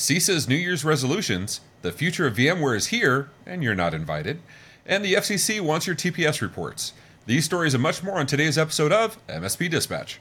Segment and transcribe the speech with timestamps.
[0.00, 4.38] CISA's New Year's resolutions, the future of VMware is here, and you're not invited,
[4.86, 6.92] and the FCC wants your TPS reports.
[7.26, 10.20] These stories and much more on today's episode of MSP Dispatch.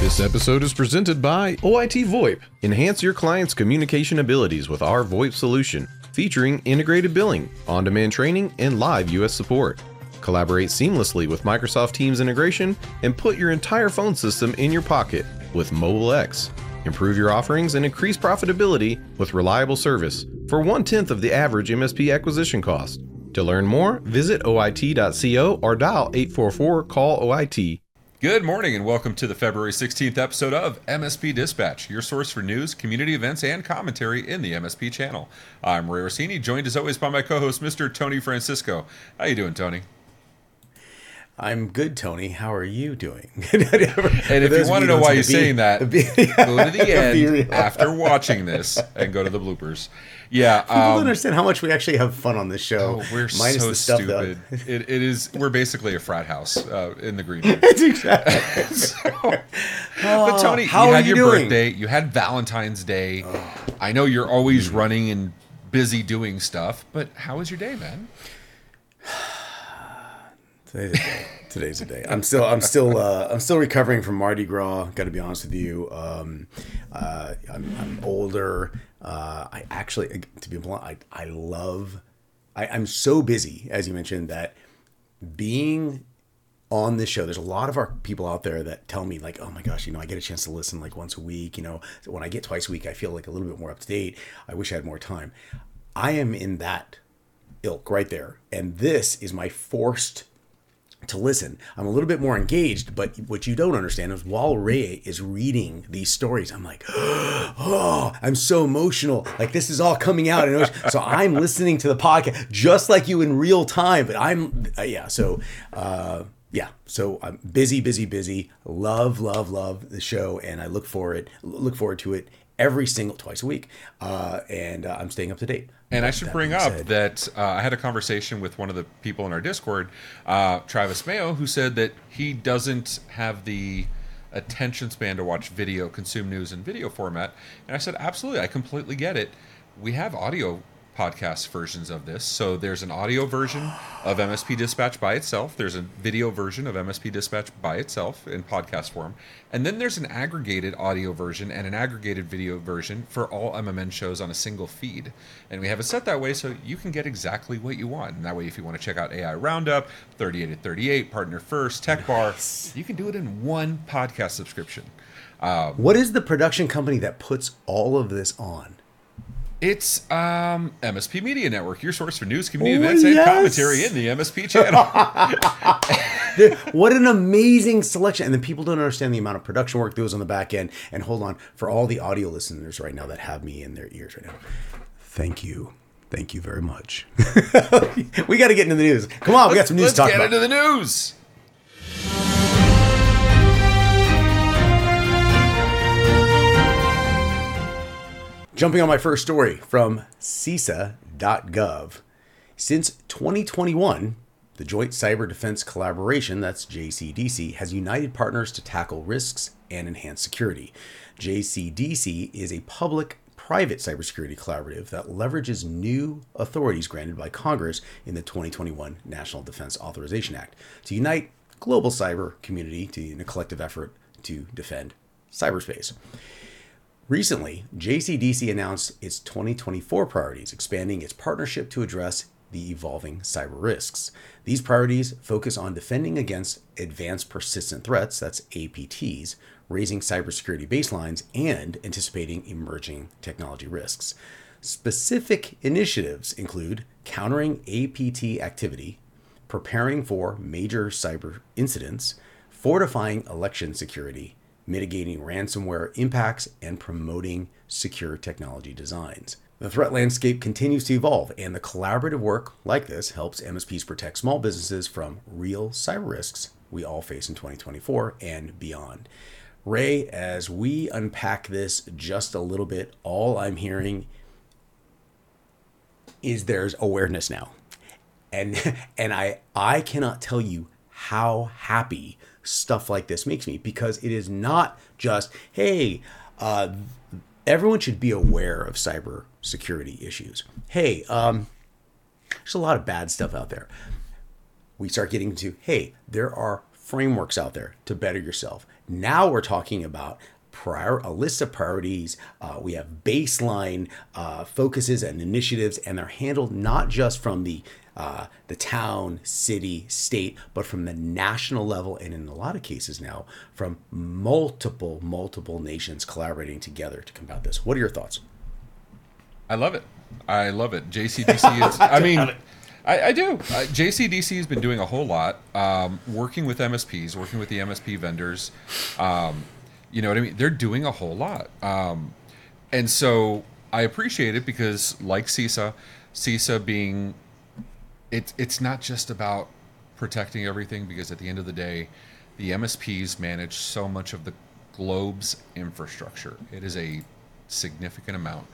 [0.00, 2.40] This episode is presented by OIT VoIP.
[2.62, 5.88] Enhance your client's communication abilities with our VoIP solution,
[6.18, 9.80] featuring integrated billing, on demand training, and live US support.
[10.20, 15.24] Collaborate seamlessly with Microsoft Teams integration and put your entire phone system in your pocket
[15.54, 16.50] with Mobile X.
[16.86, 21.68] Improve your offerings and increase profitability with reliable service for one tenth of the average
[21.68, 23.00] MSP acquisition cost.
[23.34, 27.80] To learn more, visit OIT.co or dial 844 call OIT.
[28.20, 32.42] Good morning and welcome to the February 16th episode of MSP Dispatch, your source for
[32.42, 35.28] news, community events, and commentary in the MSP channel.
[35.62, 37.94] I'm Ray Orsini, joined as always by my co-host, Mr.
[37.94, 38.86] Tony Francisco.
[39.20, 39.82] How you doing, Tony?
[41.40, 42.28] I'm good, Tony.
[42.28, 43.30] How are you doing?
[43.52, 47.94] and if you want to know why you're saying that, go to the end after
[47.94, 49.88] watching this and go to the bloopers.
[50.30, 53.00] Yeah, people um, don't understand how much we actually have fun on this show.
[53.00, 54.38] Oh, we're minus so the stuff stupid.
[54.50, 55.30] It, it is.
[55.32, 57.42] We're basically a frat house uh, in the green.
[57.44, 57.60] room.
[57.62, 58.64] It's exactly.
[58.76, 59.44] so, but
[60.04, 61.44] oh, Tony, how you had you your doing?
[61.44, 61.70] birthday.
[61.70, 63.22] You had Valentine's Day.
[63.24, 63.54] Oh.
[63.80, 65.32] I know you're always running and
[65.70, 68.08] busy doing stuff, but how was your day, man?
[70.66, 71.26] Today's a day.
[71.48, 72.04] Today's a day.
[72.06, 74.90] I'm still, I'm still, uh, I'm still recovering from Mardi Gras.
[74.94, 75.88] Got to be honest with you.
[75.90, 76.46] Um,
[76.92, 78.78] uh, I'm, I'm, older.
[79.00, 82.02] Uh, I actually, to be blunt, I, I love.
[82.54, 84.56] I, I'm so busy, as you mentioned, that
[85.36, 86.04] being
[86.70, 89.40] on this show there's a lot of our people out there that tell me like
[89.40, 91.56] oh my gosh you know i get a chance to listen like once a week
[91.56, 93.70] you know when i get twice a week i feel like a little bit more
[93.70, 94.18] up to date
[94.48, 95.32] i wish i had more time
[95.96, 96.98] i am in that
[97.62, 100.24] ilk right there and this is my forced
[101.06, 101.58] to listen.
[101.76, 105.22] I'm a little bit more engaged, but what you don't understand is while Ray is
[105.22, 109.26] reading these stories, I'm like, oh, I'm so emotional.
[109.38, 110.48] Like this is all coming out.
[110.48, 114.66] And so I'm listening to the podcast just like you in real time, but I'm,
[114.76, 115.08] uh, yeah.
[115.08, 115.40] So,
[115.72, 118.50] uh, yeah, so I'm busy, busy, busy.
[118.64, 122.28] Love, love, love the show, and I look forward look forward to it
[122.58, 123.68] every single twice a week,
[124.00, 125.70] uh, and uh, I'm staying up to date.
[125.90, 126.86] And I should bring up said.
[126.88, 129.88] that uh, I had a conversation with one of the people in our Discord,
[130.26, 133.86] uh, Travis Mayo, who said that he doesn't have the
[134.32, 137.32] attention span to watch video, consume news in video format.
[137.66, 139.30] And I said, absolutely, I completely get it.
[139.80, 140.62] We have audio
[140.98, 142.24] podcast versions of this.
[142.24, 143.70] So there's an audio version
[144.02, 145.56] of MSP Dispatch by itself.
[145.56, 149.14] There's a video version of MSP Dispatch by itself in podcast form.
[149.52, 153.92] And then there's an aggregated audio version and an aggregated video version for all MMN
[153.92, 155.12] shows on a single feed.
[155.50, 158.16] And we have it set that way so you can get exactly what you want.
[158.16, 159.86] And that way, if you want to check out AI Roundup,
[160.16, 162.34] 38 at 38, Partner First, Tech Bar,
[162.74, 164.82] you can do it in one podcast subscription.
[165.40, 168.77] Um, what is the production company that puts all of this on?
[169.60, 173.16] It's um, MSP Media Network, your source for news, community oh, events, yes.
[173.16, 174.84] and commentary in the MSP channel.
[176.72, 178.26] what an amazing selection.
[178.26, 180.54] And then people don't understand the amount of production work that goes on the back
[180.54, 180.70] end.
[180.92, 183.88] And hold on, for all the audio listeners right now that have me in their
[183.90, 184.38] ears right now,
[185.00, 185.72] thank you.
[186.10, 187.06] Thank you very much.
[188.28, 189.06] we got to get into the news.
[189.06, 190.30] Come on, we got some news to talk about.
[190.30, 192.37] Let's get into the news.
[198.58, 202.00] Jumping on my first story from CISA.gov.
[202.56, 204.16] Since 2021,
[204.56, 210.22] the Joint Cyber Defense Collaboration, that's JCDC, has united partners to tackle risks and enhance
[210.22, 210.72] security.
[211.20, 218.16] JCDC is a public private cybersecurity collaborative that leverages new authorities granted by Congress in
[218.16, 221.30] the 2021 National Defense Authorization Act to unite
[221.60, 223.94] global cyber community to, in a collective effort
[224.24, 224.94] to defend
[225.30, 225.92] cyberspace.
[227.08, 234.10] Recently, JCDC announced its 2024 priorities, expanding its partnership to address the evolving cyber risks.
[234.44, 239.36] These priorities focus on defending against advanced persistent threats, that's APTs,
[239.70, 244.14] raising cybersecurity baselines, and anticipating emerging technology risks.
[244.60, 248.98] Specific initiatives include countering APT activity,
[249.48, 252.16] preparing for major cyber incidents,
[252.50, 254.34] fortifying election security,
[254.68, 259.36] mitigating ransomware impacts, and promoting secure technology designs.
[259.58, 264.18] The threat landscape continues to evolve, and the collaborative work like this helps MSPs protect
[264.18, 269.08] small businesses from real cyber risks we all face in 2024 and beyond.
[269.64, 274.06] Ray, as we unpack this just a little bit, all I'm hearing
[276.22, 277.50] is there's awareness now.
[278.32, 280.68] and and I I cannot tell you
[280.98, 283.56] how happy stuff like this makes me.
[283.56, 286.02] Because it is not just hey
[286.38, 286.74] uh,
[287.46, 290.44] everyone should be aware of cyber security issues.
[290.68, 291.46] Hey um,
[292.30, 293.68] there's a lot of bad stuff out there.
[294.76, 298.66] We start getting to hey there are frameworks out there to better yourself.
[298.88, 300.18] Now we're talking about
[300.50, 302.16] prior a list of priorities.
[302.40, 307.62] Uh, we have baseline uh, focuses and initiatives, and they're handled not just from the
[307.98, 312.62] uh, the town, city, state, but from the national level, and in a lot of
[312.62, 317.66] cases now from multiple, multiple nations collaborating together to combat this.
[317.66, 318.20] What are your thoughts?
[319.50, 319.82] I love it.
[320.26, 320.88] I love it.
[320.90, 321.80] JCDC is.
[321.80, 322.34] I mean.
[322.84, 323.32] I, I, do.
[323.32, 327.58] Uh, JCDC has been doing a whole lot, um, working with MSPs, working with the
[327.58, 328.50] MSP vendors,
[328.98, 329.44] um,
[329.90, 330.36] you know what I mean?
[330.36, 331.50] They're doing a whole lot.
[331.62, 332.14] Um,
[332.72, 335.74] and so I appreciate it because, like CISA,
[336.14, 337.14] CISA being,
[338.10, 339.48] it, it's not just about
[339.96, 341.88] protecting everything because at the end of the day,
[342.36, 344.32] the MSPs manage so much of the
[344.72, 346.36] globe's infrastructure.
[346.52, 347.02] It is a
[347.48, 348.46] significant amount.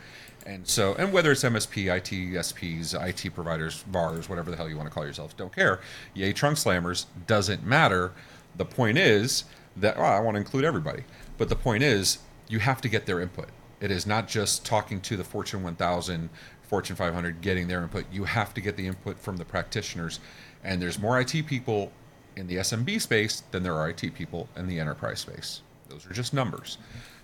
[0.47, 4.77] And so, and whether it's MSP, IT, SPs, IT providers, VARs, whatever the hell you
[4.77, 5.81] want to call yourself, don't care.
[6.15, 8.13] Yay, trunk slammers, doesn't matter.
[8.57, 9.45] The point is
[9.77, 11.05] that, well, I want to include everybody.
[11.39, 12.19] But the point is,
[12.49, 13.49] you have to get their input.
[13.81, 16.29] It is not just talking to the Fortune 1000,
[16.75, 18.05] Fortune 500, getting their input.
[18.11, 20.19] You have to get the input from the practitioners.
[20.65, 21.93] And there's more IT people
[22.35, 25.63] in the SMB space than there are IT people in the enterprise space.
[25.89, 26.79] Those are just numbers.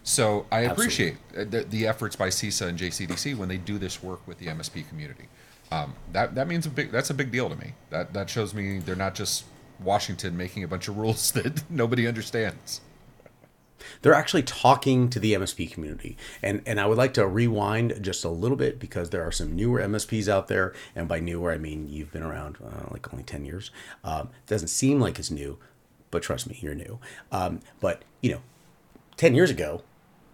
[0.05, 4.25] So I appreciate the, the, efforts by CISA and JCDC when they do this work
[4.25, 5.25] with the MSP community.
[5.73, 7.73] Um, that that means a big that's a big deal to me.
[7.91, 9.47] That that shows me they're not just
[9.82, 12.82] Washington making a bunch of rules that nobody understands
[14.03, 16.17] they're actually talking to the MSP community.
[16.43, 19.55] And and I would like to rewind just a little bit because there are some
[19.55, 23.25] newer MSPs out there, and by newer I mean you've been around uh, like only
[23.25, 23.71] ten years.
[24.05, 25.59] Um, it doesn't seem like it's new,
[26.11, 26.99] but trust me, you're new.
[27.32, 28.41] Um, but you know,
[29.17, 29.83] ten years ago,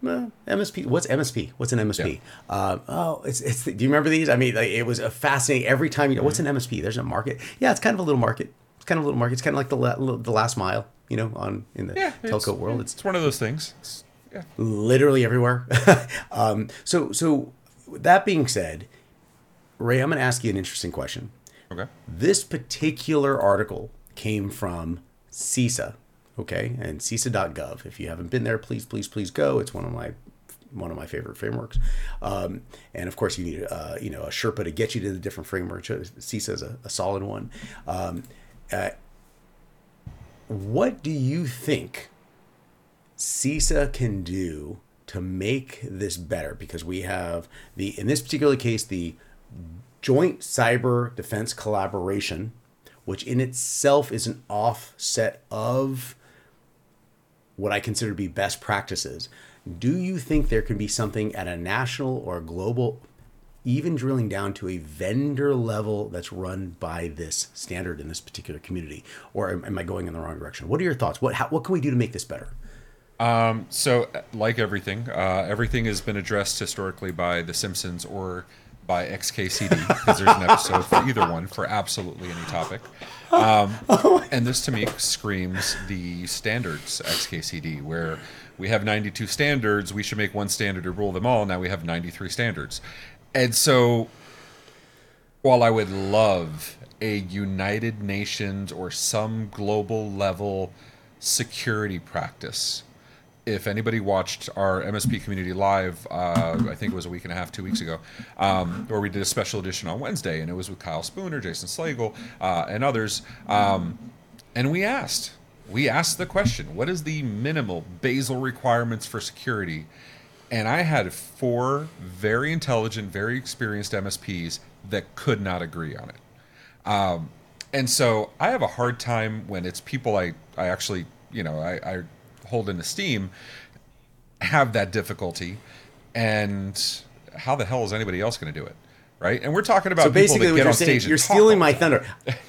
[0.04, 0.87] uh, MSP.
[0.87, 1.52] What's MSP?
[1.56, 2.14] What's an MSP?
[2.14, 2.54] Yeah.
[2.54, 3.64] Uh, oh, it's, it's.
[3.64, 4.28] Do you remember these?
[4.28, 5.66] I mean, like, it was a fascinating.
[5.66, 6.26] Every time you know, mm-hmm.
[6.26, 6.82] what's an MSP?
[6.82, 7.40] There's a market.
[7.60, 8.52] Yeah, it's kind of a little market.
[8.76, 9.34] It's kind of a little market.
[9.34, 12.56] It's kind of like the the last mile you know, on in the yeah, telco
[12.56, 12.80] world.
[12.80, 13.74] It's, it's, one of those things.
[13.80, 14.42] It's, yeah.
[14.56, 15.66] Literally everywhere.
[16.30, 17.52] um, so so
[17.90, 18.86] that being said,
[19.78, 21.30] Ray, I'm going to ask you an interesting question.
[21.70, 21.86] Okay.
[22.06, 25.00] This particular article came from
[25.30, 25.94] CISA,
[26.38, 27.84] okay, and CISA.gov.
[27.84, 29.58] If you haven't been there, please, please, please go.
[29.58, 30.12] It's one of my
[30.72, 31.78] one of my favorite frameworks.
[32.20, 32.62] Um,
[32.94, 35.18] and of course, you need uh, you know a Sherpa to get you to the
[35.18, 35.88] different frameworks.
[35.88, 37.50] CISA is a, a solid one.
[37.86, 38.22] Um,
[38.72, 38.90] uh,
[40.48, 42.08] what do you think
[43.16, 44.78] CISA can do
[45.08, 46.54] to make this better?
[46.54, 49.14] Because we have the, in this particular case, the
[50.02, 52.52] Joint Cyber Defense Collaboration,
[53.04, 56.14] which in itself is an offset of
[57.56, 59.28] what I consider to be best practices.
[59.78, 63.00] Do you think there can be something at a national or global
[63.66, 68.60] even drilling down to a vendor level that's run by this standard in this particular
[68.60, 69.04] community?
[69.34, 70.68] Or am I going in the wrong direction?
[70.68, 71.20] What are your thoughts?
[71.20, 72.48] What how, what can we do to make this better?
[73.18, 78.46] Um, so, like everything, uh, everything has been addressed historically by The Simpsons or
[78.86, 82.80] by XKCD because there's an episode for either one for absolutely any topic.
[83.32, 83.75] Um,
[84.30, 88.18] and this to me screams the standards XKCD, where
[88.58, 91.44] we have 92 standards, we should make one standard to rule them all.
[91.46, 92.80] Now we have 93 standards.
[93.37, 94.09] And so,
[95.43, 100.73] while I would love a United Nations or some global level
[101.21, 102.83] security practice,
[103.45, 107.33] if anybody watched our MSP community live, uh, I think it was a week and
[107.33, 107.99] a half, two weeks ago,
[108.38, 111.38] um, where we did a special edition on Wednesday, and it was with Kyle Spooner,
[111.38, 113.21] Jason Slagle, uh, and others.
[113.49, 113.99] Um,
[114.55, 115.33] and we asked,
[115.69, 119.85] we asked the question, what is the minimal basal requirements for security?
[120.50, 124.60] And I had four very intelligent, very experienced MSPs
[124.90, 126.88] that could not agree on it.
[126.88, 127.30] Um,
[127.72, 131.58] and so I have a hard time when it's people I, I actually, you know,
[131.58, 132.02] I, I
[132.46, 133.30] hold in esteem
[134.40, 135.58] have that difficulty.
[136.14, 136.82] And
[137.36, 138.76] how the hell is anybody else going to do it?
[139.18, 139.42] Right.
[139.42, 142.06] And we're talking about so basically what you're saying, You're stealing my thunder.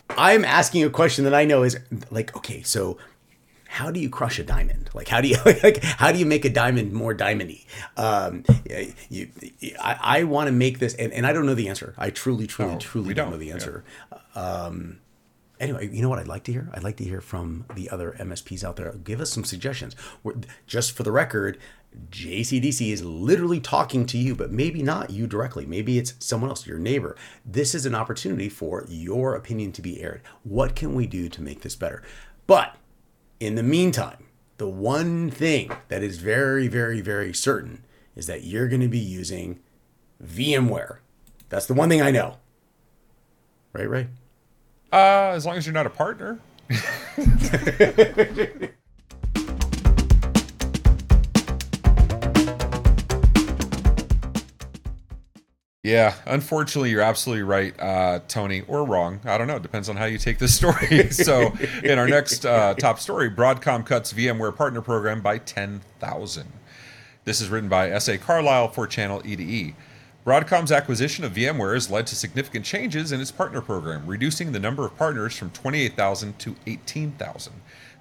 [0.09, 1.79] I'm asking a question that I know is
[2.11, 2.97] like, okay, so
[3.77, 4.89] how do you crush a diamond?
[4.95, 7.65] Like how do you like how do you make a diamond more diamondy?
[7.95, 8.43] Um,
[9.09, 9.29] you,
[9.79, 11.93] I, I want to make this, and, and I don't know the answer.
[11.95, 13.83] I truly, truly, no, truly don't, don't, know the answer.
[14.11, 14.41] Yeah.
[14.41, 14.99] Um,
[15.59, 16.69] anyway, you know what I'd like to hear?
[16.73, 18.91] I'd like to hear from the other MSPs out there.
[18.93, 19.95] Give us some suggestions.
[20.23, 20.33] We're,
[20.65, 21.59] just for the record,
[22.09, 25.67] JCDC is literally talking to you, but maybe not you directly.
[25.67, 27.15] Maybe it's someone else, your neighbor.
[27.45, 30.21] This is an opportunity for your opinion to be aired.
[30.43, 32.01] What can we do to make this better?
[32.47, 32.75] But
[33.39, 34.25] in the meantime,
[34.57, 37.83] the one thing that is very, very, very certain
[38.15, 39.59] is that you're going to be using
[40.23, 40.97] VMware.
[41.49, 42.37] That's the one thing I know.
[43.73, 44.07] Right, Ray?
[44.91, 46.39] Uh, as long as you're not a partner.
[55.87, 59.21] Yeah, unfortunately, you're absolutely right, uh, Tony, or wrong.
[59.23, 59.55] I don't know.
[59.55, 61.09] It depends on how you take this story.
[61.11, 66.51] so, in our next uh, top story, Broadcom cuts VMware partner program by 10,000.
[67.23, 68.17] This is written by S.A.
[68.17, 69.75] Carlisle for Channel E2E.
[70.25, 74.59] Broadcom's acquisition of VMware has led to significant changes in its partner program, reducing the
[74.59, 77.53] number of partners from 28,000 to 18,000.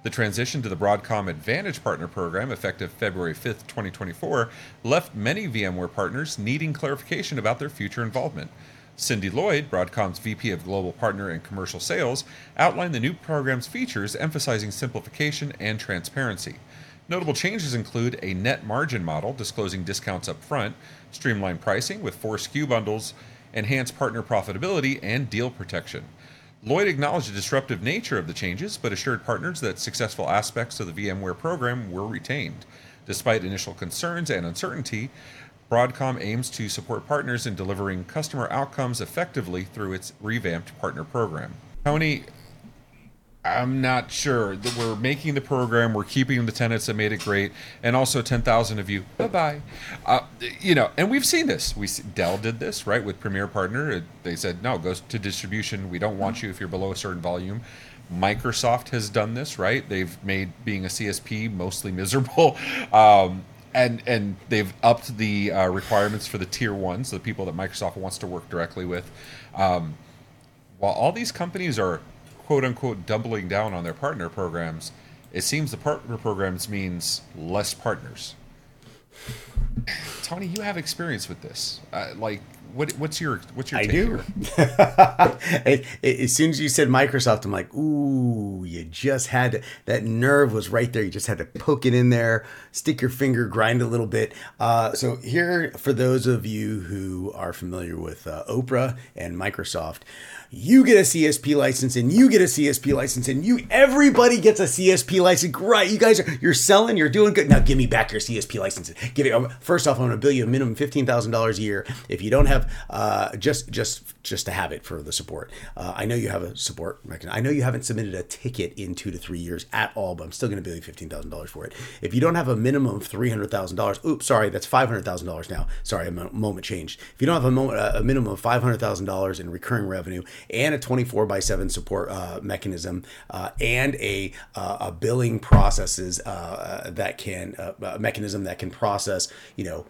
[0.07, 4.49] The transition to the Broadcom Advantage Partner Program, effective February 5, 2024,
[4.85, 8.49] left many VMware partners needing clarification about their future involvement.
[8.95, 12.23] Cindy Lloyd, Broadcom's VP of Global Partner and Commercial Sales,
[12.55, 16.55] outlined the new program's features, emphasizing simplification and transparency.
[17.09, 20.77] Notable changes include a net margin model disclosing discounts up front,
[21.11, 23.13] streamlined pricing with four SKU bundles,
[23.53, 26.05] enhanced partner profitability, and deal protection.
[26.67, 30.93] Lloyd acknowledged the disruptive nature of the changes, but assured partners that successful aspects of
[30.93, 32.65] the VMware program were retained.
[33.05, 35.09] Despite initial concerns and uncertainty,
[35.71, 41.53] Broadcom aims to support partners in delivering customer outcomes effectively through its revamped partner program.
[41.85, 42.25] Tony,
[43.47, 47.21] I'm not sure that we're making the program, we're keeping the tenants that made it
[47.21, 47.51] great,
[47.81, 49.61] and also 10,000 of you, bye bye.
[50.05, 50.21] Uh,
[50.59, 51.75] you know, and we've seen this.
[51.75, 54.03] We Dell did this right with Premier Partner.
[54.23, 55.89] They said no, goes to distribution.
[55.89, 57.61] We don't want you if you're below a certain volume.
[58.13, 59.87] Microsoft has done this, right?
[59.87, 62.57] They've made being a CSP mostly miserable.
[62.93, 67.55] Um, and and they've upped the uh, requirements for the tier ones, the people that
[67.55, 69.11] Microsoft wants to work directly with.
[69.53, 69.95] Um,
[70.79, 72.01] while all these companies are
[72.47, 74.93] quote unquote doubling down on their partner programs,
[75.33, 78.35] it seems the partner programs means less partners.
[80.23, 81.81] Tony, you have experience with this.
[81.91, 82.41] Uh, like,
[82.73, 83.81] what, what's your what's your?
[83.81, 84.21] I do.
[86.03, 90.53] as soon as you said Microsoft, I'm like, ooh, you just had to, that nerve
[90.53, 91.03] was right there.
[91.03, 94.33] You just had to poke it in there, stick your finger, grind a little bit.
[94.59, 100.01] Uh, so here, for those of you who are familiar with uh, Oprah and Microsoft,
[100.49, 104.59] you get a CSP license and you get a CSP license and you everybody gets
[104.59, 105.55] a CSP license.
[105.57, 107.49] Right, you guys are you're selling, you're doing good.
[107.49, 108.95] Now give me back your CSP licenses.
[109.13, 111.85] Give it first off, I'm gonna bill you a minimum fifteen thousand dollars a year.
[112.09, 115.51] If you don't have uh, just just just to have it for the support.
[115.75, 117.35] Uh, I know you have a support mechanism.
[117.35, 120.23] I know you haven't submitted a ticket in two to three years at all, but
[120.23, 121.73] I'm still gonna bill you fifteen thousand dollars for it.
[122.01, 124.89] If you don't have a minimum of three hundred thousand dollars, oops, sorry, that's five
[124.89, 125.67] hundred thousand dollars now.
[125.83, 126.99] Sorry, a moment changed.
[126.99, 129.87] If you don't have a, moment, a minimum of five hundred thousand dollars in recurring
[129.87, 135.39] revenue and a 24 by 7 support uh, mechanism uh, and a, uh, a billing
[135.39, 139.85] processes uh, that can uh, a mechanism that can process you know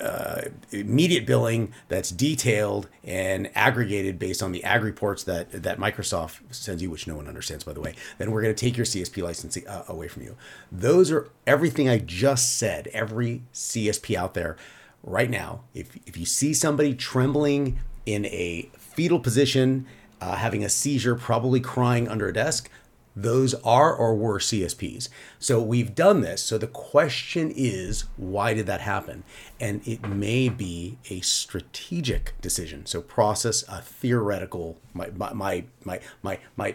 [0.00, 0.42] uh,
[0.72, 6.82] immediate billing that's detailed and aggregated based on the ag reports that that Microsoft sends
[6.82, 7.94] you, which no one understands, by the way.
[8.18, 10.36] Then we're going to take your CSP license uh, away from you.
[10.70, 12.88] Those are everything I just said.
[12.92, 14.56] Every CSP out there
[15.02, 19.86] right now, if if you see somebody trembling in a fetal position,
[20.20, 22.70] uh, having a seizure, probably crying under a desk.
[23.16, 25.08] Those are or were CSPs.
[25.38, 26.42] So we've done this.
[26.42, 29.24] So the question is, why did that happen?
[29.58, 32.84] And it may be a strategic decision.
[32.84, 35.64] So process a theoretical, my, my, my,
[36.22, 36.74] my, my,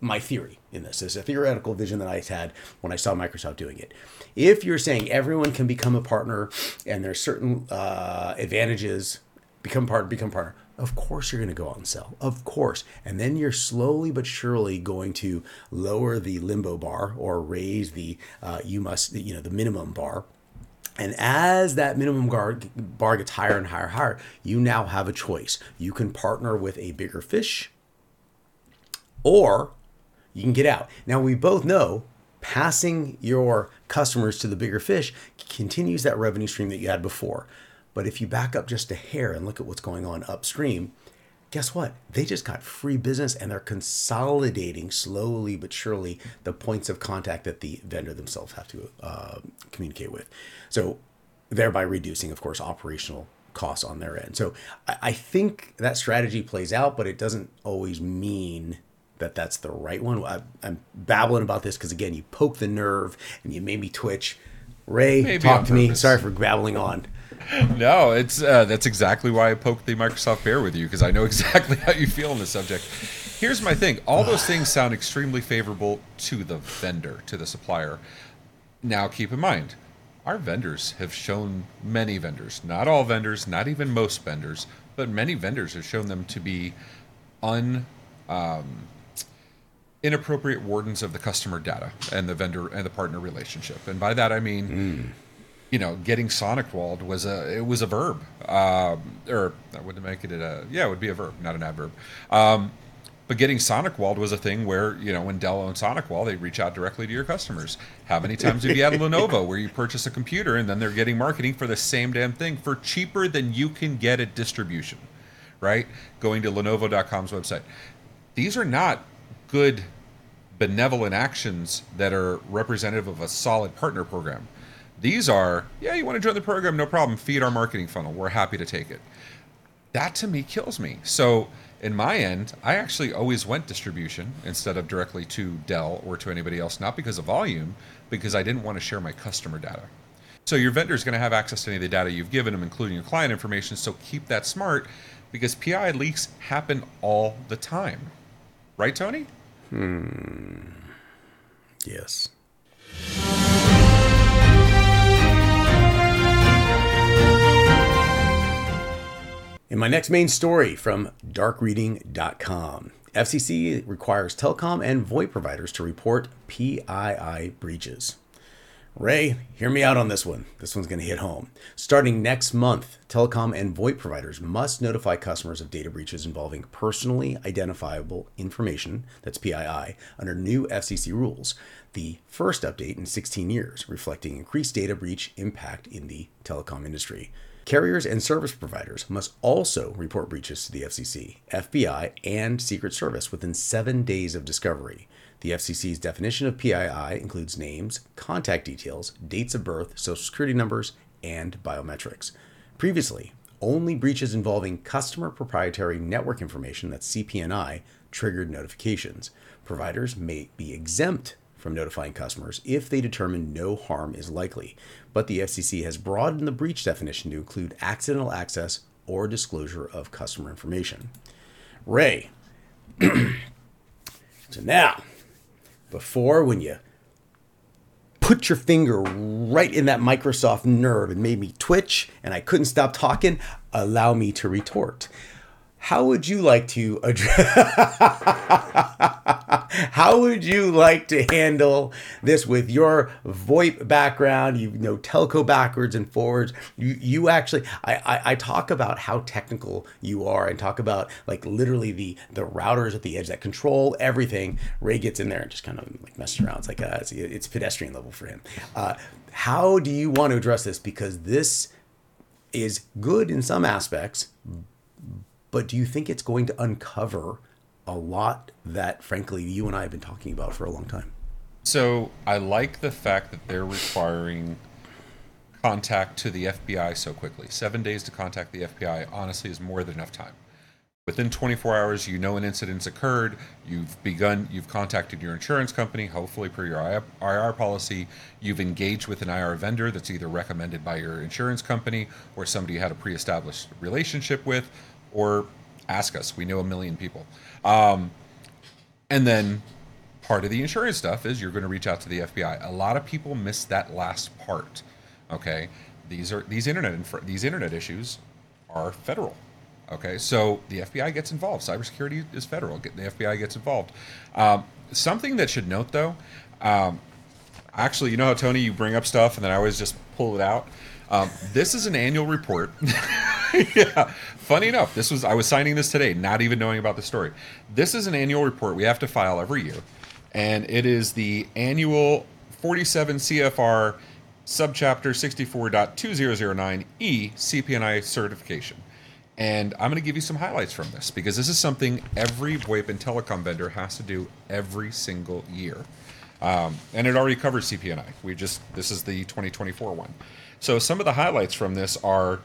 [0.00, 3.56] my theory in this is a theoretical vision that I had when I saw Microsoft
[3.56, 3.92] doing it.
[4.36, 6.50] If you're saying everyone can become a partner
[6.86, 9.20] and there's certain uh, advantages,
[9.62, 12.16] become part, become partner of course you're going to go out and sell.
[12.20, 12.84] Of course.
[13.04, 18.18] And then you're slowly but surely going to lower the limbo bar or raise the
[18.42, 20.24] uh, you must you know the minimum bar.
[20.98, 25.06] And as that minimum bar, bar gets higher and higher and higher, you now have
[25.06, 25.58] a choice.
[25.78, 27.70] You can partner with a bigger fish
[29.22, 29.70] or
[30.32, 30.88] you can get out.
[31.06, 32.04] Now we both know
[32.40, 35.12] passing your customers to the bigger fish
[35.50, 37.46] continues that revenue stream that you had before.
[37.94, 40.92] But if you back up just a hair and look at what's going on upstream,
[41.50, 41.94] guess what?
[42.10, 47.44] They just got free business and they're consolidating slowly but surely the points of contact
[47.44, 49.38] that the vendor themselves have to uh,
[49.72, 50.28] communicate with.
[50.68, 50.98] So,
[51.48, 54.36] thereby reducing, of course, operational costs on their end.
[54.36, 54.54] So,
[54.86, 58.78] I think that strategy plays out, but it doesn't always mean
[59.20, 60.24] that that's the right one?
[60.24, 63.88] I, I'm babbling about this because again, you poke the nerve and you made me
[63.88, 64.36] twitch.
[64.86, 65.94] Ray, Maybe talk to me.
[65.94, 67.06] Sorry for babbling on.
[67.76, 71.10] No, it's uh, that's exactly why I poked the Microsoft bear with you because I
[71.10, 72.84] know exactly how you feel on this subject.
[73.38, 77.98] Here's my thing: all those things sound extremely favorable to the vendor, to the supplier.
[78.82, 79.74] Now, keep in mind,
[80.24, 84.66] our vendors have shown many vendors, not all vendors, not even most vendors,
[84.96, 86.72] but many vendors have shown them to be
[87.42, 87.86] un
[90.02, 93.86] inappropriate wardens of the customer data and the vendor and the partner relationship.
[93.86, 95.12] And by that I mean,
[95.70, 100.04] you know, getting sonic walled was a it was a verb, um, or I wouldn't
[100.04, 101.92] make it a yeah, it would be a verb, not an adverb.
[102.30, 102.72] Um,
[103.28, 106.34] but getting sonic walled was a thing where you know when Dell owned SonicWall, they
[106.34, 107.78] reach out directly to your customers.
[108.06, 110.90] How many times have you had Lenovo where you purchase a computer and then they're
[110.90, 114.98] getting marketing for the same damn thing for cheaper than you can get at distribution,
[115.60, 115.86] right?
[116.18, 117.62] Going to Lenovo.com's website.
[118.34, 119.04] These are not
[119.46, 119.84] good
[120.58, 124.48] benevolent actions that are representative of a solid partner program.
[125.00, 127.16] These are, yeah, you want to join the program, no problem.
[127.16, 128.12] Feed our marketing funnel.
[128.12, 129.00] We're happy to take it.
[129.92, 130.98] That to me kills me.
[131.02, 131.48] So,
[131.80, 136.30] in my end, I actually always went distribution instead of directly to Dell or to
[136.30, 137.74] anybody else, not because of volume,
[138.10, 139.84] because I didn't want to share my customer data.
[140.44, 142.52] So, your vendor is going to have access to any of the data you've given
[142.52, 143.76] them, including your client information.
[143.76, 144.86] So, keep that smart
[145.32, 148.10] because PI leaks happen all the time.
[148.76, 149.26] Right, Tony?
[149.70, 150.58] Hmm.
[151.86, 152.28] Yes.
[159.70, 166.26] In my next main story from darkreading.com, FCC requires telecom and VoIP providers to report
[166.48, 168.16] PII breaches.
[168.96, 170.46] Ray, hear me out on this one.
[170.58, 171.52] This one's going to hit home.
[171.76, 177.38] Starting next month, telecom and VoIP providers must notify customers of data breaches involving personally
[177.46, 181.54] identifiable information, that's PII, under new FCC rules.
[181.92, 187.30] The first update in 16 years, reflecting increased data breach impact in the telecom industry.
[187.70, 193.30] Carriers and service providers must also report breaches to the FCC, FBI, and Secret Service
[193.30, 195.06] within seven days of discovery.
[195.38, 200.94] The FCC's definition of PII includes names, contact details, dates of birth, social security numbers,
[201.22, 202.32] and biometrics.
[202.76, 209.30] Previously, only breaches involving customer proprietary network information, that's CPNI, triggered notifications.
[209.64, 214.76] Providers may be exempt from notifying customers if they determine no harm is likely,
[215.12, 220.10] but the FCC has broadened the breach definition to include accidental access or disclosure of
[220.10, 221.10] customer information.
[221.86, 222.30] Ray,
[223.00, 225.02] so now,
[225.90, 226.78] before when you
[228.20, 232.66] put your finger right in that Microsoft nerve and made me twitch and I couldn't
[232.66, 233.40] stop talking,
[233.72, 235.08] allow me to retort.
[235.80, 237.56] How would you like to address
[239.92, 244.58] How would you like to handle this with your VoIP background?
[244.58, 246.52] You know telco backwards and forwards.
[246.76, 251.10] You you actually I, I, I talk about how technical you are and talk about
[251.26, 254.58] like literally the the routers at the edge that control everything.
[254.80, 256.58] Ray gets in there and just kind of like messes around.
[256.58, 258.42] It's like uh, it's, it's pedestrian level for him.
[258.76, 258.94] Uh,
[259.32, 260.78] how do you want to address this?
[260.78, 261.68] Because this
[262.52, 264.28] is good in some aspects,
[265.50, 267.40] but do you think it's going to uncover
[267.86, 271.12] a lot that, frankly, you and I have been talking about for a long time?
[271.62, 274.56] So I like the fact that they're requiring
[275.62, 277.48] contact to the FBI so quickly.
[277.50, 280.32] Seven days to contact the FBI honestly is more than enough time.
[281.06, 283.36] Within 24 hours, you know an incident's occurred.
[283.66, 284.48] You've begun.
[284.52, 288.06] You've contacted your insurance company, hopefully per your IR policy.
[288.38, 292.74] You've engaged with an IR vendor that's either recommended by your insurance company or somebody
[292.74, 294.70] you had a pre-established relationship with,
[295.12, 295.46] or
[295.88, 296.36] ask us.
[296.36, 297.26] We know a million people.
[297.64, 298.10] Um,
[299.10, 299.62] and then
[300.22, 302.64] part of the insurance stuff is you're going to reach out to the FBI.
[302.66, 304.82] A lot of people miss that last part.
[305.30, 305.68] Okay,
[306.08, 308.18] these are these internet inf- these internet issues
[308.68, 309.36] are federal.
[309.90, 311.64] Okay, so the FBI gets involved.
[311.64, 312.78] Cybersecurity is federal.
[312.78, 313.90] The FBI gets involved.
[314.36, 316.14] Um, something that should note though,
[316.60, 317.00] um,
[317.74, 320.36] actually, you know how Tony, you bring up stuff and then I always just pull
[320.36, 320.68] it out.
[321.10, 322.70] Um, this is an annual report.
[323.74, 324.12] yeah.
[324.38, 327.32] Funny enough, this was I was signing this today, not even knowing about the story.
[327.74, 329.82] This is an annual report we have to file every year,
[330.32, 332.26] and it is the annual
[332.60, 333.96] 47 CFR
[334.46, 338.76] subchapter 64.2009E CPNI certification.
[339.38, 342.58] And I'm going to give you some highlights from this because this is something every
[342.58, 345.78] VoIP and telecom vendor has to do every single year.
[346.42, 348.04] Um, and it already covers CPNI.
[348.22, 350.12] We just this is the 2024 one.
[350.58, 352.40] So some of the highlights from this are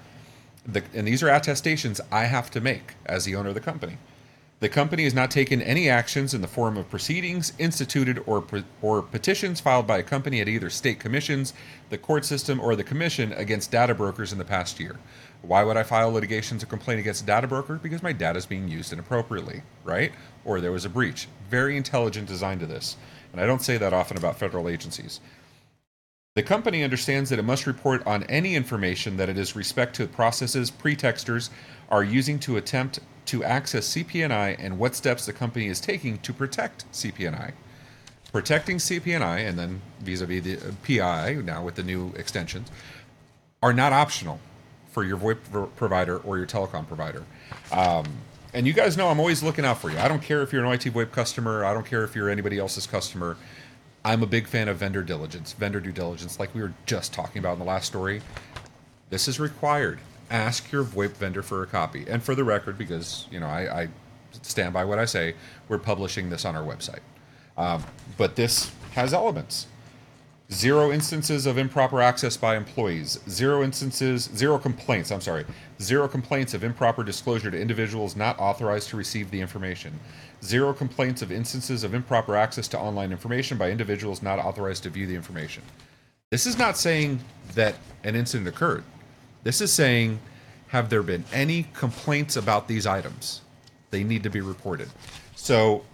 [0.68, 3.98] the and these are attestations I have to make as the owner of the company.
[4.62, 8.44] The company has not taken any actions in the form of proceedings instituted or,
[8.82, 11.54] or petitions filed by a company at either state commissions,
[11.90, 14.98] the court system, or the commission against data brokers in the past year.
[15.42, 17.76] Why would I file litigation to complain against a data broker?
[17.76, 20.14] Because my data is being used inappropriately, right?
[20.46, 21.28] Or there was a breach.
[21.50, 22.96] Very intelligent design to this.
[23.34, 25.20] And I don't say that often about federal agencies.
[26.36, 30.06] The company understands that it must report on any information that it is respect to
[30.06, 31.50] processes pretexters
[31.90, 36.34] are using to attempt to access CPNI and what steps the company is taking to
[36.34, 37.54] protect CPNI.
[38.34, 42.70] Protecting CPNI and then vis-a-vis the PI now with the new extensions
[43.64, 44.42] are not optional
[44.92, 47.24] for your VoIP provider or your telecom provider.
[47.72, 48.06] Um,
[48.54, 49.98] and you guys know I'm always looking out for you.
[50.00, 51.64] I don't care if you're an OIT VoIP customer.
[51.64, 53.38] I don't care if you're anybody else's customer.
[54.06, 57.40] I'm a big fan of vendor diligence, vendor due diligence, like we were just talking
[57.40, 58.22] about in the last story.
[59.10, 59.98] This is required.
[60.30, 62.06] Ask your VoIP vendor for a copy.
[62.08, 63.88] And for the record, because you know I, I
[64.44, 65.34] stand by what I say,
[65.68, 67.00] we're publishing this on our website.
[67.58, 67.84] Um,
[68.16, 69.66] but this has elements.
[70.52, 73.20] Zero instances of improper access by employees.
[73.28, 75.44] Zero instances, zero complaints, I'm sorry.
[75.82, 80.00] Zero complaints of improper disclosure to individuals not authorized to receive the information.
[80.44, 84.92] Zero complaints of instances of improper access to online information by individuals not authorized to
[84.92, 85.64] view the information.
[86.30, 87.20] This is not saying
[87.56, 88.84] that an incident occurred.
[89.44, 90.20] This is saying,
[90.68, 93.42] have there been any complaints about these items?
[93.90, 94.90] They need to be reported.
[95.36, 95.86] So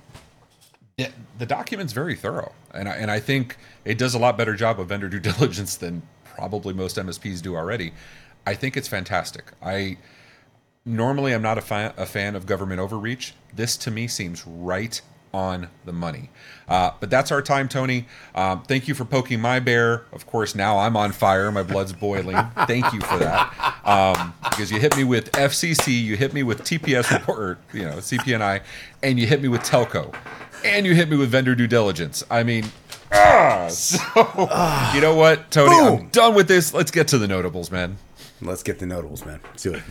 [0.98, 4.80] the document's very thorough, and I, and I think it does a lot better job
[4.80, 7.94] of vendor due diligence than probably most MSPs do already.
[8.46, 9.52] I think it's fantastic.
[9.62, 9.98] I
[10.86, 13.34] normally I'm not a, fan, a fan of government overreach.
[13.54, 15.00] This to me seems right
[15.34, 16.30] on the money.
[16.68, 18.06] Uh, but that's our time, Tony.
[18.36, 20.06] Um, thank you for poking my bear.
[20.12, 21.52] Of course, now I'm on fire.
[21.52, 22.36] My blood's boiling.
[22.68, 23.86] thank you for that.
[23.86, 27.98] Um, because you hit me with FCC, you hit me with TPS report, you know,
[27.98, 28.62] CPNI,
[29.04, 30.14] and you hit me with telco
[30.64, 32.24] and you hit me with vendor due diligence.
[32.30, 32.66] I mean,
[33.12, 34.00] ah, so
[34.94, 35.70] you know what, Tony?
[35.70, 36.00] Boom.
[36.00, 36.74] I'm done with this.
[36.74, 37.98] Let's get to the notables, man.
[38.42, 39.40] Let's get the notables, man.
[39.46, 39.84] Let's do it.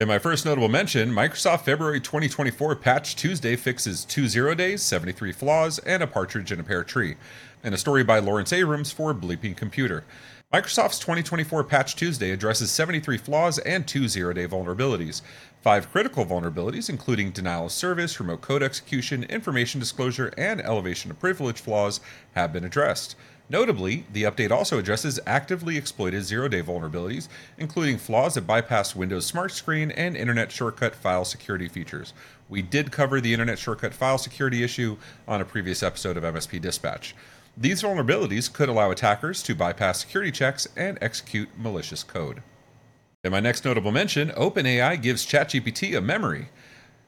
[0.00, 5.32] In my first notable mention, Microsoft February 2024 Patch Tuesday fixes two zero days, 73
[5.32, 7.14] flaws, and a partridge in a pear tree.
[7.62, 10.04] And a story by Lawrence Abrams for Bleeping Computer.
[10.54, 15.20] Microsoft's 2024 Patch Tuesday addresses 73 flaws and two zero day vulnerabilities.
[15.62, 21.18] Five critical vulnerabilities, including denial of service, remote code execution, information disclosure, and elevation of
[21.18, 21.98] privilege flaws,
[22.36, 23.16] have been addressed.
[23.50, 27.26] Notably, the update also addresses actively exploited zero day vulnerabilities,
[27.58, 32.14] including flaws that bypass Windows Smart Screen and Internet Shortcut file security features.
[32.48, 36.60] We did cover the Internet Shortcut file security issue on a previous episode of MSP
[36.60, 37.12] Dispatch.
[37.56, 42.42] These vulnerabilities could allow attackers to bypass security checks and execute malicious code.
[43.22, 46.48] In my next notable mention, OpenAI gives ChatGPT a memory.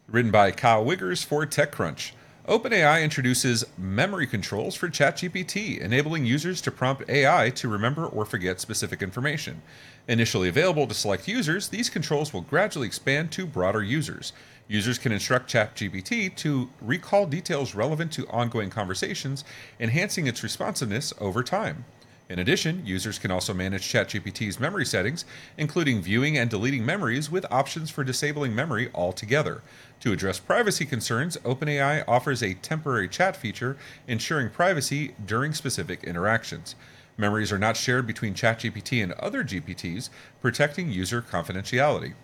[0.07, 2.13] Written by Kyle Wiggers for TechCrunch.
[2.49, 8.61] OpenAI introduces memory controls for ChatGPT, enabling users to prompt AI to remember or forget
[8.61, 9.63] specific information.
[10.07, 14.33] Initially available to select users, these controls will gradually expand to broader users.
[14.69, 19.43] Users can instruct ChatGPT to recall details relevant to ongoing conversations,
[19.81, 21.85] enhancing its responsiveness over time.
[22.29, 25.25] In addition, users can also manage ChatGPT's memory settings,
[25.57, 29.63] including viewing and deleting memories with options for disabling memory altogether.
[30.01, 33.77] To address privacy concerns, OpenAI offers a temporary chat feature
[34.09, 36.75] ensuring privacy during specific interactions.
[37.17, 40.11] Memories are not shared between ChatGPT and other GPTs,
[40.43, 42.15] protecting user confidentiality.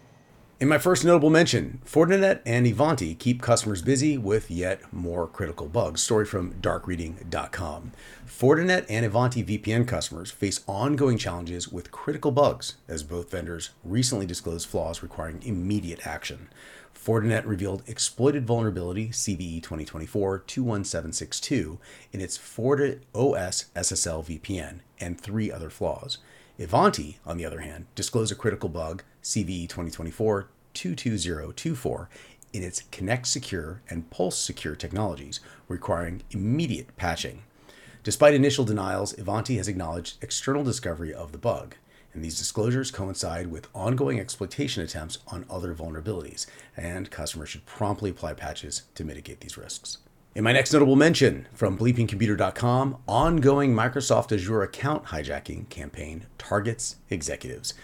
[0.62, 5.66] In my first notable mention, Fortinet and Ivanti keep customers busy with yet more critical
[5.66, 6.05] bugs.
[6.05, 7.90] Story from darkreading.com.
[8.25, 14.25] Fortinet and Ivanti VPN customers face ongoing challenges with critical bugs as both vendors recently
[14.25, 16.48] disclosed flaws requiring immediate action.
[16.94, 21.79] Fortinet revealed exploited vulnerability CVE 2024-21762
[22.12, 26.18] in its FortiOS SSL VPN and three other flaws.
[26.57, 32.08] Ivanti, on the other hand, disclosed a critical bug CVE 2024 22024
[32.52, 37.42] in its Connect Secure and Pulse Secure technologies, requiring immediate patching.
[38.02, 41.76] Despite initial denials, Ivanti has acknowledged external discovery of the bug,
[42.12, 48.11] and these disclosures coincide with ongoing exploitation attempts on other vulnerabilities, and customers should promptly
[48.11, 49.98] apply patches to mitigate these risks.
[50.35, 57.74] In my next notable mention from bleepingcomputer.com, ongoing Microsoft Azure account hijacking campaign targets executives.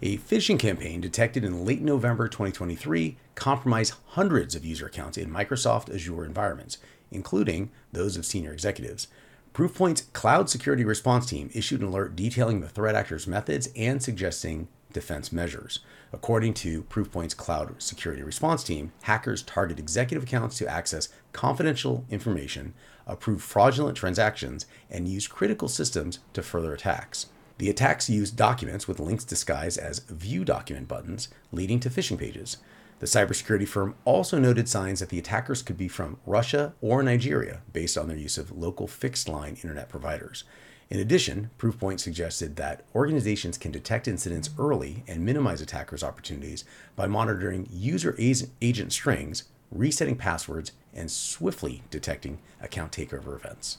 [0.00, 5.92] A phishing campaign detected in late November 2023 compromised hundreds of user accounts in Microsoft
[5.92, 6.78] Azure environments,
[7.10, 9.08] including those of senior executives.
[9.52, 14.68] Proofpoint's cloud security response team issued an alert detailing the threat actor's methods and suggesting
[14.92, 15.80] defense measures.
[16.12, 22.72] According to Proofpoint's cloud security response team, hackers target executive accounts to access confidential information,
[23.04, 27.26] approve fraudulent transactions, and use critical systems to further attacks.
[27.58, 32.58] The attacks used documents with links disguised as view document buttons, leading to phishing pages.
[33.00, 37.60] The cybersecurity firm also noted signs that the attackers could be from Russia or Nigeria
[37.72, 40.44] based on their use of local fixed line internet providers.
[40.90, 46.64] In addition, Proofpoint suggested that organizations can detect incidents early and minimize attackers' opportunities
[46.96, 53.78] by monitoring user agent strings, resetting passwords, and swiftly detecting account takeover events.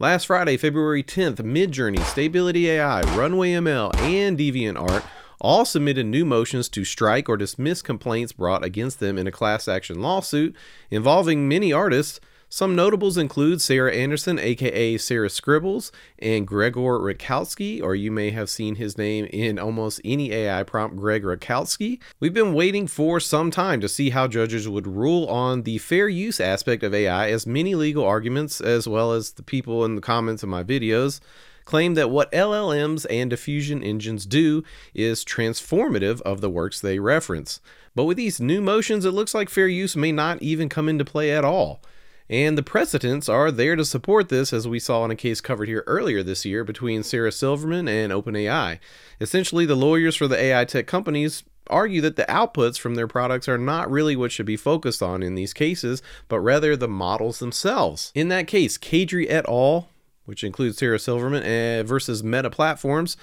[0.00, 5.02] Last Friday, February 10th, Midjourney, Stability AI, Runway ML, and DeviantArt
[5.40, 9.66] all submitted new motions to strike or dismiss complaints brought against them in a class
[9.66, 10.54] action lawsuit
[10.88, 17.94] involving many artists some notables include Sarah Anderson, aka Sarah Scribbles, and Gregor Rutkowski, or
[17.94, 22.00] you may have seen his name in almost any AI prompt, Greg Rutkowski.
[22.20, 26.08] We've been waiting for some time to see how judges would rule on the fair
[26.08, 30.00] use aspect of AI, as many legal arguments, as well as the people in the
[30.00, 31.20] comments of my videos,
[31.66, 37.60] claim that what LLMs and diffusion engines do is transformative of the works they reference.
[37.94, 41.04] But with these new motions, it looks like fair use may not even come into
[41.04, 41.82] play at all.
[42.30, 45.68] And the precedents are there to support this, as we saw in a case covered
[45.68, 48.78] here earlier this year between Sarah Silverman and OpenAI.
[49.20, 53.48] Essentially, the lawyers for the AI tech companies argue that the outputs from their products
[53.48, 57.38] are not really what should be focused on in these cases, but rather the models
[57.38, 58.12] themselves.
[58.14, 59.88] In that case, Kadrey et al.,
[60.24, 63.16] which includes Sarah Silverman, uh, versus Meta Platforms,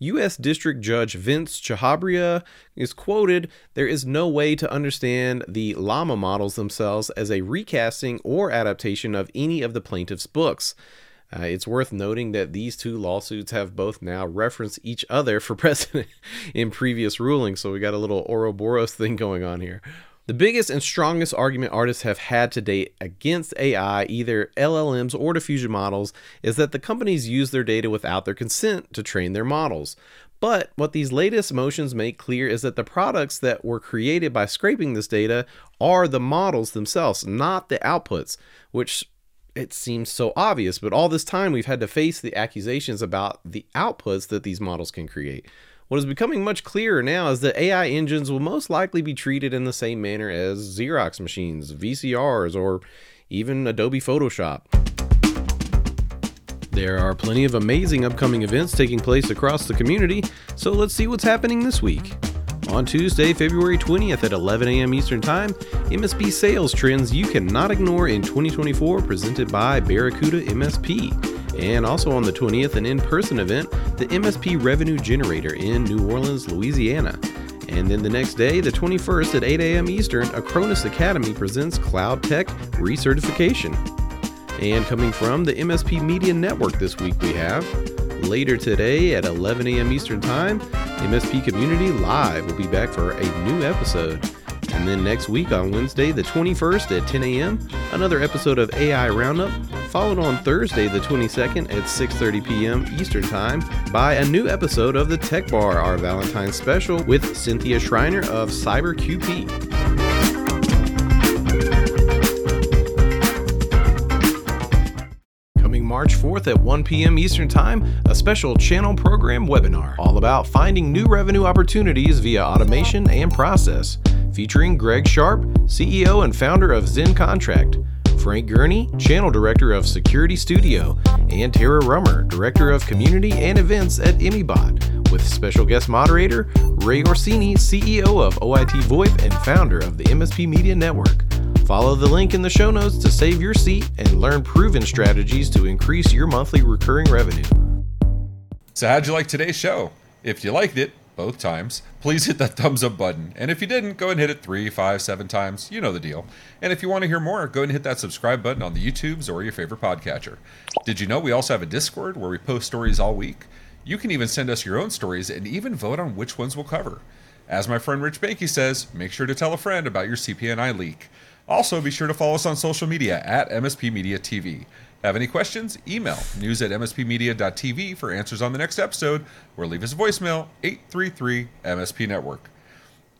[0.00, 0.38] U.S.
[0.38, 2.42] District Judge Vince Chhabria
[2.74, 8.18] is quoted There is no way to understand the llama models themselves as a recasting
[8.24, 10.74] or adaptation of any of the plaintiff's books.
[11.30, 15.54] Uh, it's worth noting that these two lawsuits have both now referenced each other for
[15.56, 16.08] precedent
[16.54, 19.82] in previous rulings, so we got a little Ouroboros thing going on here.
[20.30, 25.32] The biggest and strongest argument artists have had to date against AI, either LLMs or
[25.32, 29.44] diffusion models, is that the companies use their data without their consent to train their
[29.44, 29.96] models.
[30.38, 34.46] But what these latest motions make clear is that the products that were created by
[34.46, 35.46] scraping this data
[35.80, 38.36] are the models themselves, not the outputs,
[38.70, 39.10] which
[39.56, 40.78] it seems so obvious.
[40.78, 44.60] But all this time, we've had to face the accusations about the outputs that these
[44.60, 45.46] models can create.
[45.90, 49.52] What is becoming much clearer now is that AI engines will most likely be treated
[49.52, 52.80] in the same manner as Xerox machines, VCRs, or
[53.28, 54.60] even Adobe Photoshop.
[56.70, 60.22] There are plenty of amazing upcoming events taking place across the community,
[60.54, 62.14] so let's see what's happening this week.
[62.68, 64.94] On Tuesday, February 20th at 11 a.m.
[64.94, 65.50] Eastern Time,
[65.90, 71.39] MSP sales trends you cannot ignore in 2024 presented by Barracuda MSP.
[71.60, 76.10] And also on the 20th, an in person event, the MSP Revenue Generator in New
[76.10, 77.18] Orleans, Louisiana.
[77.68, 79.88] And then the next day, the 21st at 8 a.m.
[79.88, 83.76] Eastern, Acronis Academy presents Cloud Tech Recertification.
[84.60, 87.64] And coming from the MSP Media Network this week, we have
[88.24, 89.92] later today at 11 a.m.
[89.92, 94.18] Eastern Time, MSP Community Live will be back for a new episode.
[94.72, 99.08] And then next week on Wednesday, the 21st at 10 a.m., another episode of AI
[99.10, 99.50] Roundup,
[99.90, 102.86] followed on Thursday, the 22nd at 6:30 p.m.
[103.00, 103.60] Eastern Time
[103.92, 108.50] by a new episode of the Tech Bar, our Valentine's special with Cynthia Schreiner of
[108.50, 109.48] CyberQP.
[115.60, 117.18] Coming March 4th at 1 p.m.
[117.18, 123.10] Eastern Time, a special channel program webinar all about finding new revenue opportunities via automation
[123.10, 123.98] and process
[124.32, 127.76] featuring Greg Sharp, CEO and founder of Zen Contract,
[128.20, 130.98] Frank Gurney, Channel Director of Security Studio,
[131.30, 136.50] and Tara Rummer, Director of Community and Events at EmiBot, with special guest moderator
[136.82, 141.24] Ray Orsini, CEO of OIT VoIP and founder of the MSP Media Network.
[141.66, 145.48] Follow the link in the show notes to save your seat and learn proven strategies
[145.50, 147.44] to increase your monthly recurring revenue.
[148.74, 149.92] So, how'd you like today's show?
[150.22, 153.34] If you liked it, both times, please hit that thumbs up button.
[153.36, 155.70] And if you didn't, go and hit it three, five, seven times.
[155.70, 156.24] You know the deal.
[156.62, 158.82] And if you want to hear more, go and hit that subscribe button on the
[158.82, 160.38] YouTubes or your favorite podcatcher.
[160.86, 163.44] Did you know we also have a Discord where we post stories all week?
[163.84, 166.64] You can even send us your own stories and even vote on which ones we'll
[166.64, 167.02] cover.
[167.46, 170.78] As my friend Rich Banky says, make sure to tell a friend about your CPNI
[170.78, 171.10] leak.
[171.46, 174.64] Also, be sure to follow us on social media at MSP Media TV.
[175.02, 175.78] Have any questions?
[175.88, 179.24] Email news at mspmedia.tv for answers on the next episode,
[179.56, 182.50] or leave us a voicemail 833 MSP Network.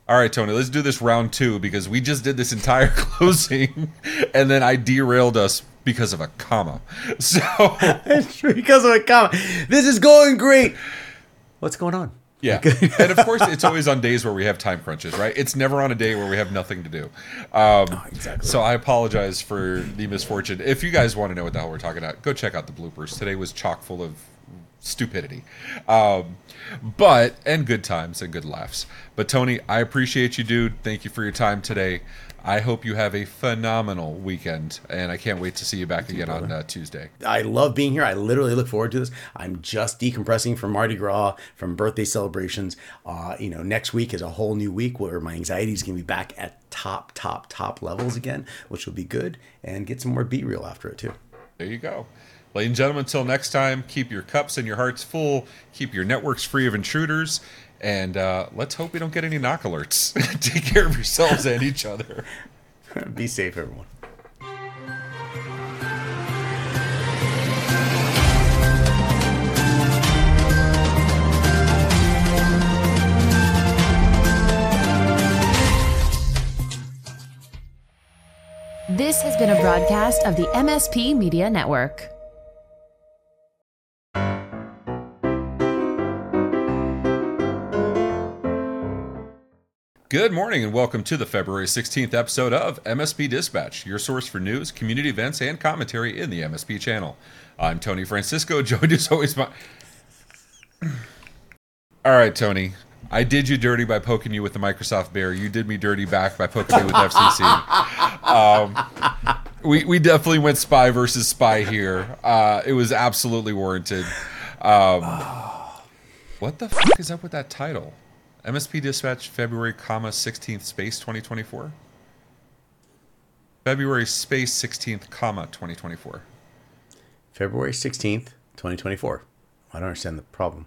[0.06, 3.92] all right, Tony, let's do this round two because we just did this entire closing,
[4.34, 6.82] and then I derailed us because of a comma.
[7.18, 7.40] So
[8.52, 9.42] because of a comment.
[9.68, 10.76] This is going great.
[11.60, 12.12] What's going on?
[12.40, 12.60] Yeah,
[12.98, 15.32] and of course it's always on days where we have time crunches, right?
[15.36, 17.10] It's never on a day where we have nothing to do.
[17.52, 18.46] Um, exactly.
[18.48, 20.60] So I apologize for the misfortune.
[20.60, 22.66] If you guys want to know what the hell we're talking about, go check out
[22.66, 23.18] the bloopers.
[23.18, 24.14] Today was chock full of
[24.80, 25.44] stupidity,
[25.86, 26.36] um,
[26.96, 28.86] but and good times and good laughs.
[29.16, 30.82] But Tony, I appreciate you, dude.
[30.82, 32.00] Thank you for your time today.
[32.42, 36.08] I hope you have a phenomenal weekend, and I can't wait to see you back
[36.08, 37.10] again on uh, Tuesday.
[37.24, 38.02] I love being here.
[38.02, 39.10] I literally look forward to this.
[39.36, 42.76] I'm just decompressing from Mardi Gras, from birthday celebrations.
[43.04, 45.96] Uh, you know, next week is a whole new week where my anxiety is going
[45.96, 50.00] to be back at top, top, top levels again, which will be good, and get
[50.00, 51.12] some more beat reel after it too.
[51.58, 52.06] There you go.
[52.52, 56.04] Ladies and gentlemen, until next time, keep your cups and your hearts full, keep your
[56.04, 57.40] networks free of intruders,
[57.80, 60.40] and uh, let's hope we don't get any NOC alerts.
[60.40, 62.24] Take care of yourselves and each other.
[63.14, 63.86] be safe, everyone.
[78.90, 82.10] This has been a broadcast of the MSP Media Network.
[90.10, 94.40] Good morning and welcome to the February 16th episode of MSP Dispatch, your source for
[94.40, 97.16] news, community events, and commentary in the MSP channel.
[97.60, 99.46] I'm Tony Francisco, joined as always by.
[100.82, 100.90] All
[102.10, 102.72] right, Tony.
[103.08, 105.32] I did you dirty by poking you with the Microsoft Bear.
[105.32, 108.28] You did me dirty back by poking me with FCC.
[108.28, 108.76] Um,
[109.62, 112.18] we, we definitely went spy versus spy here.
[112.24, 114.04] Uh, it was absolutely warranted.
[114.60, 115.04] Um,
[116.40, 117.94] what the fuck is up with that title?
[118.44, 121.72] MSP Dispatch February, comma 16th space 2024.
[123.64, 126.22] February space 16th, comma 2024.
[127.34, 129.24] February 16th, 2024.
[129.72, 130.66] I don't understand the problem.